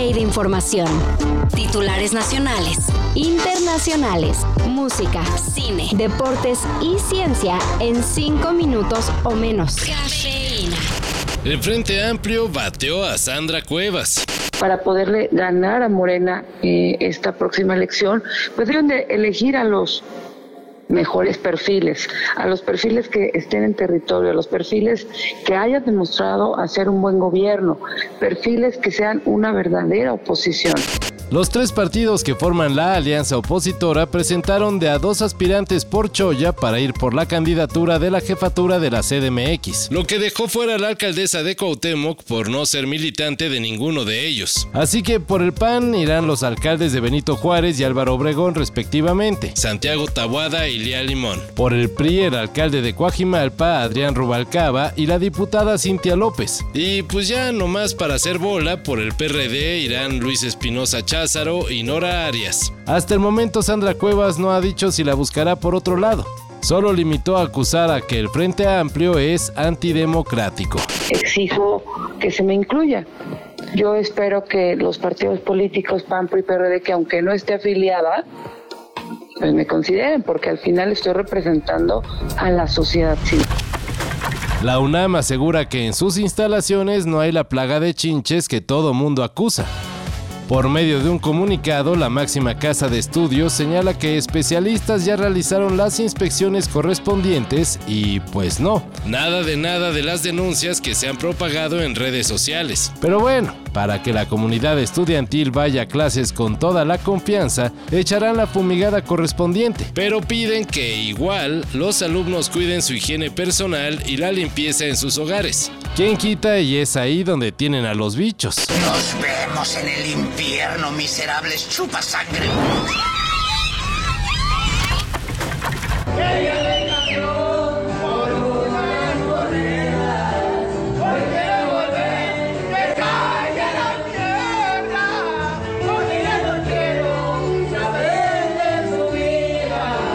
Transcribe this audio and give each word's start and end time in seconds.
de 0.00 0.20
información. 0.20 0.88
Titulares 1.54 2.14
nacionales, 2.14 2.78
internacionales, 3.14 4.38
música, 4.66 5.22
cine, 5.36 5.90
deportes 5.92 6.60
y 6.80 6.98
ciencia 6.98 7.58
en 7.80 8.02
5 8.02 8.50
minutos 8.52 9.12
o 9.24 9.32
menos. 9.32 9.76
Cafeína. 9.76 10.78
El 11.44 11.62
Frente 11.62 12.02
Amplio 12.02 12.48
bateó 12.48 13.04
a 13.04 13.18
Sandra 13.18 13.60
Cuevas 13.60 14.24
para 14.58 14.82
poderle 14.82 15.28
ganar 15.32 15.82
a 15.82 15.90
Morena 15.90 16.44
eh, 16.62 16.96
esta 17.00 17.32
próxima 17.32 17.74
elección, 17.74 18.22
pues 18.56 18.68
deben 18.68 18.88
de 18.88 19.02
elegir 19.10 19.54
a 19.54 19.64
los 19.64 20.02
mejores 20.90 21.38
perfiles, 21.38 22.08
a 22.36 22.46
los 22.46 22.62
perfiles 22.62 23.08
que 23.08 23.30
estén 23.34 23.64
en 23.64 23.74
territorio, 23.74 24.30
a 24.30 24.34
los 24.34 24.48
perfiles 24.48 25.06
que 25.44 25.54
hayan 25.54 25.84
demostrado 25.84 26.58
hacer 26.58 26.88
un 26.88 27.00
buen 27.00 27.18
gobierno, 27.18 27.78
perfiles 28.18 28.76
que 28.78 28.90
sean 28.90 29.22
una 29.24 29.52
verdadera 29.52 30.12
oposición. 30.12 30.74
Los 31.30 31.48
tres 31.48 31.70
partidos 31.70 32.24
que 32.24 32.34
forman 32.34 32.74
la 32.74 32.94
alianza 32.94 33.36
opositora 33.36 34.06
presentaron 34.06 34.80
de 34.80 34.88
a 34.88 34.98
dos 34.98 35.22
aspirantes 35.22 35.84
por 35.84 36.10
Choya 36.10 36.50
para 36.50 36.80
ir 36.80 36.92
por 36.92 37.14
la 37.14 37.26
candidatura 37.26 38.00
de 38.00 38.10
la 38.10 38.20
jefatura 38.20 38.80
de 38.80 38.90
la 38.90 39.02
CDMX, 39.02 39.92
lo 39.92 40.04
que 40.08 40.18
dejó 40.18 40.48
fuera 40.48 40.74
a 40.74 40.78
la 40.78 40.88
alcaldesa 40.88 41.44
de 41.44 41.54
Cuauhtémoc 41.54 42.24
por 42.24 42.48
no 42.48 42.66
ser 42.66 42.88
militante 42.88 43.48
de 43.48 43.60
ninguno 43.60 44.04
de 44.04 44.26
ellos. 44.26 44.66
Así 44.72 45.04
que 45.04 45.20
por 45.20 45.40
el 45.40 45.52
PAN 45.52 45.94
irán 45.94 46.26
los 46.26 46.42
alcaldes 46.42 46.92
de 46.92 46.98
Benito 46.98 47.36
Juárez 47.36 47.78
y 47.78 47.84
Álvaro 47.84 48.14
Obregón 48.14 48.56
respectivamente, 48.56 49.52
Santiago 49.54 50.06
Tabuada 50.06 50.66
y 50.66 50.80
Lía 50.80 51.04
Limón. 51.04 51.40
Por 51.54 51.74
el 51.74 51.90
PRI 51.90 52.22
el 52.22 52.34
alcalde 52.34 52.82
de 52.82 52.96
Coajimalpa, 52.96 53.82
Adrián 53.82 54.16
Rubalcaba 54.16 54.94
y 54.96 55.06
la 55.06 55.20
diputada 55.20 55.78
Cintia 55.78 56.16
López. 56.16 56.64
Y 56.74 57.02
pues 57.04 57.28
ya 57.28 57.52
nomás 57.52 57.94
para 57.94 58.14
hacer 58.14 58.38
bola, 58.38 58.82
por 58.82 58.98
el 58.98 59.14
PRD 59.14 59.78
irán 59.78 60.18
Luis 60.18 60.42
Espinosa 60.42 61.04
Chávez 61.04 61.19
y 61.68 61.82
Nora 61.82 62.26
Arias. 62.26 62.72
Hasta 62.86 63.12
el 63.12 63.20
momento 63.20 63.60
Sandra 63.60 63.92
Cuevas 63.92 64.38
no 64.38 64.52
ha 64.52 64.60
dicho 64.62 64.90
si 64.90 65.04
la 65.04 65.12
buscará 65.12 65.54
por 65.54 65.74
otro 65.74 65.98
lado. 65.98 66.24
Solo 66.62 66.94
limitó 66.94 67.36
a 67.36 67.42
acusar 67.42 67.90
a 67.90 68.00
que 68.00 68.18
el 68.18 68.30
Frente 68.30 68.66
Amplio 68.66 69.18
es 69.18 69.52
antidemocrático. 69.54 70.78
Exijo 71.10 71.84
que 72.20 72.30
se 72.30 72.42
me 72.42 72.54
incluya. 72.54 73.06
Yo 73.74 73.96
espero 73.96 74.44
que 74.44 74.76
los 74.76 74.96
partidos 74.96 75.40
políticos 75.40 76.04
PAN, 76.04 76.30
y 76.32 76.40
PRD, 76.40 76.80
que 76.80 76.92
aunque 76.92 77.20
no 77.20 77.32
esté 77.32 77.52
afiliada, 77.52 78.24
pues 79.38 79.52
me 79.52 79.66
consideren, 79.66 80.22
porque 80.22 80.48
al 80.48 80.58
final 80.58 80.90
estoy 80.90 81.12
representando 81.12 82.02
a 82.38 82.50
la 82.50 82.66
sociedad 82.66 83.18
civil. 83.24 83.44
La 84.62 84.78
UNAM 84.78 85.16
asegura 85.16 85.68
que 85.68 85.86
en 85.86 85.92
sus 85.92 86.16
instalaciones 86.16 87.04
no 87.04 87.20
hay 87.20 87.30
la 87.30 87.44
plaga 87.44 87.78
de 87.78 87.92
chinches 87.92 88.48
que 88.48 88.62
todo 88.62 88.94
mundo 88.94 89.22
acusa. 89.22 89.66
Por 90.50 90.68
medio 90.68 90.98
de 90.98 91.08
un 91.08 91.20
comunicado, 91.20 91.94
la 91.94 92.10
máxima 92.10 92.58
casa 92.58 92.88
de 92.88 92.98
estudios 92.98 93.52
señala 93.52 93.96
que 93.96 94.18
especialistas 94.18 95.04
ya 95.04 95.14
realizaron 95.14 95.76
las 95.76 96.00
inspecciones 96.00 96.66
correspondientes 96.66 97.78
y 97.86 98.18
pues 98.18 98.58
no, 98.58 98.82
nada 99.06 99.44
de 99.44 99.56
nada 99.56 99.92
de 99.92 100.02
las 100.02 100.24
denuncias 100.24 100.80
que 100.80 100.96
se 100.96 101.06
han 101.06 101.18
propagado 101.18 101.80
en 101.80 101.94
redes 101.94 102.26
sociales. 102.26 102.92
Pero 103.00 103.20
bueno, 103.20 103.54
para 103.72 104.02
que 104.02 104.12
la 104.12 104.26
comunidad 104.26 104.78
estudiantil 104.78 105.50
vaya 105.50 105.82
a 105.82 105.86
clases 105.86 106.32
con 106.32 106.58
toda 106.58 106.84
la 106.84 106.98
confianza, 106.98 107.72
echarán 107.90 108.36
la 108.36 108.46
fumigada 108.46 109.02
correspondiente, 109.02 109.86
pero 109.94 110.20
piden 110.20 110.64
que 110.64 110.96
igual 110.96 111.64
los 111.74 112.02
alumnos 112.02 112.50
cuiden 112.50 112.82
su 112.82 112.94
higiene 112.94 113.30
personal 113.30 114.02
y 114.06 114.16
la 114.16 114.32
limpieza 114.32 114.86
en 114.86 114.96
sus 114.96 115.18
hogares. 115.18 115.70
¿Quién 115.96 116.16
quita 116.16 116.58
y 116.58 116.76
es 116.76 116.96
ahí 116.96 117.24
donde 117.24 117.52
tienen 117.52 117.84
a 117.84 117.94
los 117.94 118.16
bichos? 118.16 118.56
Nos 118.86 119.14
vemos 119.20 119.76
en 119.76 119.88
el 119.88 120.10
infierno, 120.10 120.90
miserables 120.92 121.68
chupa 121.68 122.00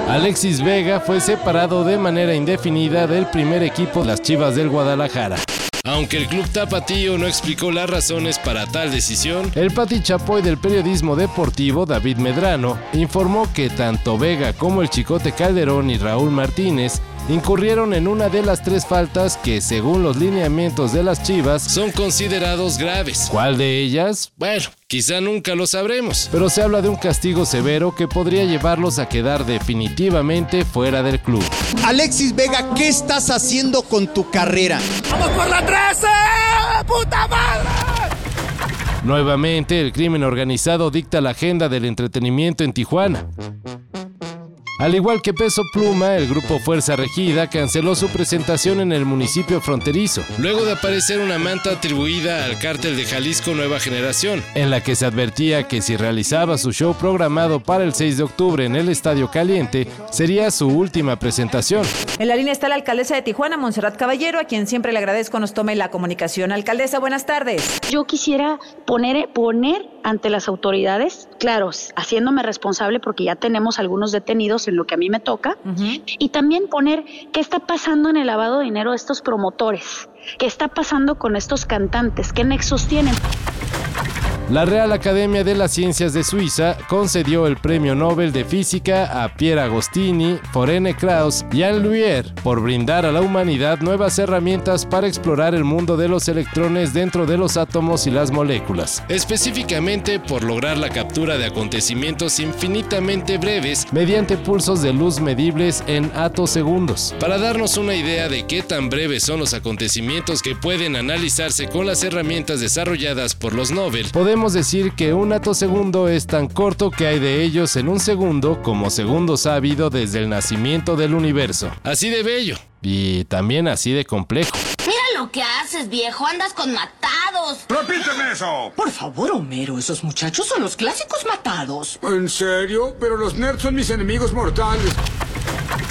Alexis 0.07 0.63
Vega 0.63 0.99
fue 0.99 1.19
separado 1.19 1.83
de 1.83 1.97
manera 1.97 2.35
indefinida 2.35 3.07
del 3.07 3.25
primer 3.25 3.63
equipo 3.63 4.01
de 4.01 4.05
las 4.05 4.21
Chivas 4.21 4.55
del 4.55 4.69
Guadalajara. 4.69 5.37
Aunque 5.83 6.17
el 6.17 6.27
club 6.27 6.47
tapatío 6.51 7.17
no 7.17 7.25
explicó 7.25 7.71
las 7.71 7.89
razones 7.89 8.37
para 8.37 8.67
tal 8.67 8.91
decisión, 8.91 9.51
el 9.55 9.71
pati 9.71 10.01
chapoy 10.01 10.43
del 10.43 10.57
periodismo 10.57 11.15
deportivo 11.15 11.87
David 11.87 12.17
Medrano 12.17 12.77
informó 12.93 13.51
que 13.51 13.69
tanto 13.69 14.17
Vega 14.17 14.53
como 14.53 14.83
el 14.83 14.89
Chicote 14.89 15.31
Calderón 15.31 15.89
y 15.89 15.97
Raúl 15.97 16.29
Martínez 16.29 17.01
incurrieron 17.29 17.93
en 17.93 18.07
una 18.07 18.29
de 18.29 18.43
las 18.43 18.63
tres 18.63 18.85
faltas 18.85 19.37
que, 19.37 19.61
según 19.61 20.03
los 20.03 20.17
lineamientos 20.17 20.93
de 20.93 21.03
las 21.03 21.23
Chivas, 21.23 21.61
son 21.61 21.91
considerados 21.91 22.77
graves. 22.77 23.27
¿Cuál 23.31 23.57
de 23.57 23.81
ellas? 23.81 24.31
Bueno, 24.37 24.65
quizá 24.87 25.21
nunca 25.21 25.55
lo 25.55 25.67
sabremos, 25.67 26.29
pero 26.31 26.49
se 26.49 26.61
habla 26.61 26.81
de 26.81 26.89
un 26.89 26.95
castigo 26.95 27.45
severo 27.45 27.95
que 27.95 28.07
podría 28.07 28.45
llevarlos 28.45 28.99
a 28.99 29.09
quedar 29.09 29.45
definitivamente 29.45 30.65
fuera 30.65 31.03
del 31.03 31.19
club. 31.19 31.43
Alexis 31.83 32.35
Vega, 32.35 32.73
¿qué 32.75 32.87
estás 32.87 33.29
haciendo 33.29 33.81
con 33.83 34.07
tu 34.07 34.29
carrera? 34.29 34.79
¡Vamos 35.11 35.29
por 35.29 35.49
la 35.49 35.65
13! 35.65 36.07
¡Puta 36.87 37.27
madre! 37.27 37.69
Nuevamente, 39.03 39.81
el 39.81 39.93
crimen 39.93 40.23
organizado 40.23 40.89
dicta 40.89 41.21
la 41.21 41.29
agenda 41.29 41.69
del 41.69 41.85
entretenimiento 41.85 42.63
en 42.63 42.73
Tijuana. 42.73 43.27
Al 44.77 44.93
igual 44.93 45.21
que 45.21 45.33
Peso 45.33 45.63
Pluma, 45.71 46.17
el 46.17 46.27
grupo 46.27 46.59
Fuerza 46.59 46.97
Regida 46.97 47.49
canceló 47.49 47.95
su 47.95 48.09
presentación 48.09 48.81
en 48.81 48.91
el 48.91 49.05
municipio 49.05 49.61
fronterizo, 49.61 50.21
luego 50.37 50.65
de 50.65 50.73
aparecer 50.73 51.21
una 51.21 51.39
manta 51.39 51.71
atribuida 51.71 52.43
al 52.43 52.59
cártel 52.59 52.97
de 52.97 53.05
Jalisco 53.05 53.53
Nueva 53.53 53.79
Generación, 53.79 54.43
en 54.53 54.69
la 54.69 54.83
que 54.83 54.97
se 54.97 55.05
advertía 55.05 55.69
que 55.69 55.81
si 55.81 55.95
realizaba 55.95 56.57
su 56.57 56.73
show 56.73 56.93
programado 56.93 57.61
para 57.61 57.85
el 57.85 57.93
6 57.93 58.17
de 58.17 58.23
octubre 58.23 58.65
en 58.65 58.75
el 58.75 58.89
Estadio 58.89 59.31
Caliente, 59.31 59.87
sería 60.11 60.51
su 60.51 60.67
última 60.67 61.17
presentación. 61.17 61.83
En 62.19 62.27
la 62.27 62.35
línea 62.35 62.51
está 62.51 62.67
la 62.67 62.75
alcaldesa 62.75 63.15
de 63.15 63.21
Tijuana, 63.21 63.55
Montserrat 63.55 63.95
Caballero, 63.95 64.39
a 64.39 64.43
quien 64.43 64.67
siempre 64.67 64.91
le 64.91 64.99
agradezco 64.99 65.39
nos 65.39 65.53
tome 65.53 65.77
la 65.77 65.89
comunicación. 65.89 66.51
Alcaldesa, 66.51 66.99
buenas 66.99 67.25
tardes. 67.25 67.79
Yo 67.89 68.03
quisiera 68.03 68.59
poner, 68.85 69.29
poner 69.31 69.94
ante 70.05 70.29
las 70.29 70.47
autoridades, 70.47 71.27
claro, 71.39 71.71
haciéndome 71.95 72.43
responsable 72.43 72.99
porque 72.99 73.23
ya 73.23 73.35
tenemos 73.35 73.79
algunos 73.79 74.11
detenidos 74.11 74.67
en 74.67 74.75
lo 74.75 74.85
que 74.85 74.93
a 74.93 74.97
mí 74.97 75.09
me 75.09 75.19
toca, 75.19 75.57
y 76.05 76.29
también 76.29 76.67
poner 76.67 77.03
qué 77.33 77.39
está 77.39 77.59
pasando 77.59 78.09
en 78.09 78.17
el 78.17 78.27
lavado 78.27 78.59
de 78.59 78.65
dinero 78.65 78.91
de 78.91 78.97
estos 78.97 79.23
promotores, 79.23 80.07
qué 80.37 80.45
está 80.45 80.67
pasando 80.67 81.15
con 81.15 81.35
estos 81.35 81.65
cantantes, 81.65 82.33
qué 82.33 82.43
nexos 82.43 82.87
tienen. 82.87 83.15
La 84.49 84.63
Real 84.63 84.91
Academia 84.91 85.43
de 85.43 85.55
las 85.55 85.71
Ciencias 85.71 86.13
de 86.13 86.23
Suiza 86.23 86.77
concedió 86.87 87.47
el 87.47 87.57
Premio 87.57 87.95
Nobel 87.95 88.31
de 88.31 88.45
Física 88.45 89.23
a 89.23 89.35
Pierre 89.35 89.61
Agostini, 89.61 90.37
Forene 90.53 90.95
Krauss 90.95 91.43
y 91.51 91.63
Anne 91.63 91.79
Luyer 91.79 92.31
por 92.43 92.61
brindar 92.61 93.07
a 93.07 93.11
la 93.11 93.21
humanidad 93.21 93.79
nuevas 93.79 94.19
herramientas 94.19 94.85
para 94.85 95.07
explorar 95.07 95.55
el 95.55 95.63
mundo 95.63 95.97
de 95.97 96.09
los 96.09 96.27
electrones 96.27 96.93
dentro 96.93 97.25
de 97.25 97.39
los 97.39 97.57
átomos 97.57 98.05
y 98.05 98.11
las 98.11 98.29
moléculas, 98.29 99.01
específicamente 99.09 100.19
por 100.19 100.43
lograr 100.43 100.77
la 100.77 100.89
captura 100.89 101.39
de 101.39 101.47
acontecimientos 101.47 102.39
infinitamente 102.39 103.39
breves 103.39 103.87
mediante 103.93 104.37
pulsos 104.37 104.83
de 104.83 104.93
luz 104.93 105.19
medibles 105.19 105.83
en 105.87 106.11
atosegundos. 106.15 107.15
Para 107.19 107.39
darnos 107.39 107.77
una 107.77 107.95
idea 107.95 108.29
de 108.29 108.45
qué 108.45 108.61
tan 108.61 108.91
breves 108.91 109.23
son 109.23 109.39
los 109.39 109.55
acontecimientos 109.55 110.43
que 110.43 110.55
pueden 110.55 110.95
analizarse 110.95 111.67
con 111.67 111.87
las 111.87 112.03
herramientas 112.03 112.59
desarrolladas 112.59 113.33
por 113.33 113.55
los 113.55 113.71
Nobel, 113.71 114.05
podemos 114.13 114.34
podemos 114.35 114.51
decir 114.51 114.91
que 114.91 115.13
un 115.13 115.31
atosegundo 115.31 116.09
es 116.09 116.27
tan 116.27 116.49
corto 116.49 116.91
que 116.91 117.07
hay 117.07 117.19
de 117.19 117.41
ellos 117.41 117.77
en 117.77 117.87
un 117.87 118.01
segundo 118.01 118.61
como 118.61 118.89
segundos 118.89 119.45
ha 119.45 119.55
habido 119.55 119.89
desde 119.89 120.19
el 120.19 120.27
nacimiento 120.27 120.97
del 120.97 121.15
universo. 121.15 121.71
Así 121.85 122.09
de 122.09 122.21
bello. 122.21 122.57
Y 122.81 123.23
también 123.25 123.69
así 123.69 123.93
de 123.93 124.03
complejo. 124.03 124.51
Mira 124.85 125.01
lo 125.15 125.31
que 125.31 125.41
haces, 125.41 125.87
viejo. 125.87 126.27
Andas 126.27 126.53
con 126.53 126.73
matados. 126.73 127.65
¡Repíteme 127.69 128.33
eso! 128.33 128.73
Por 128.75 128.91
favor, 128.91 129.31
Homero, 129.31 129.79
esos 129.79 130.03
muchachos 130.03 130.47
son 130.47 130.61
los 130.61 130.75
clásicos 130.75 131.25
matados. 131.25 131.97
¿En 132.03 132.27
serio? 132.27 132.93
Pero 132.99 133.15
los 133.15 133.35
nerds 133.35 133.61
son 133.61 133.73
mis 133.73 133.89
enemigos 133.89 134.33
mortales. 134.33 134.93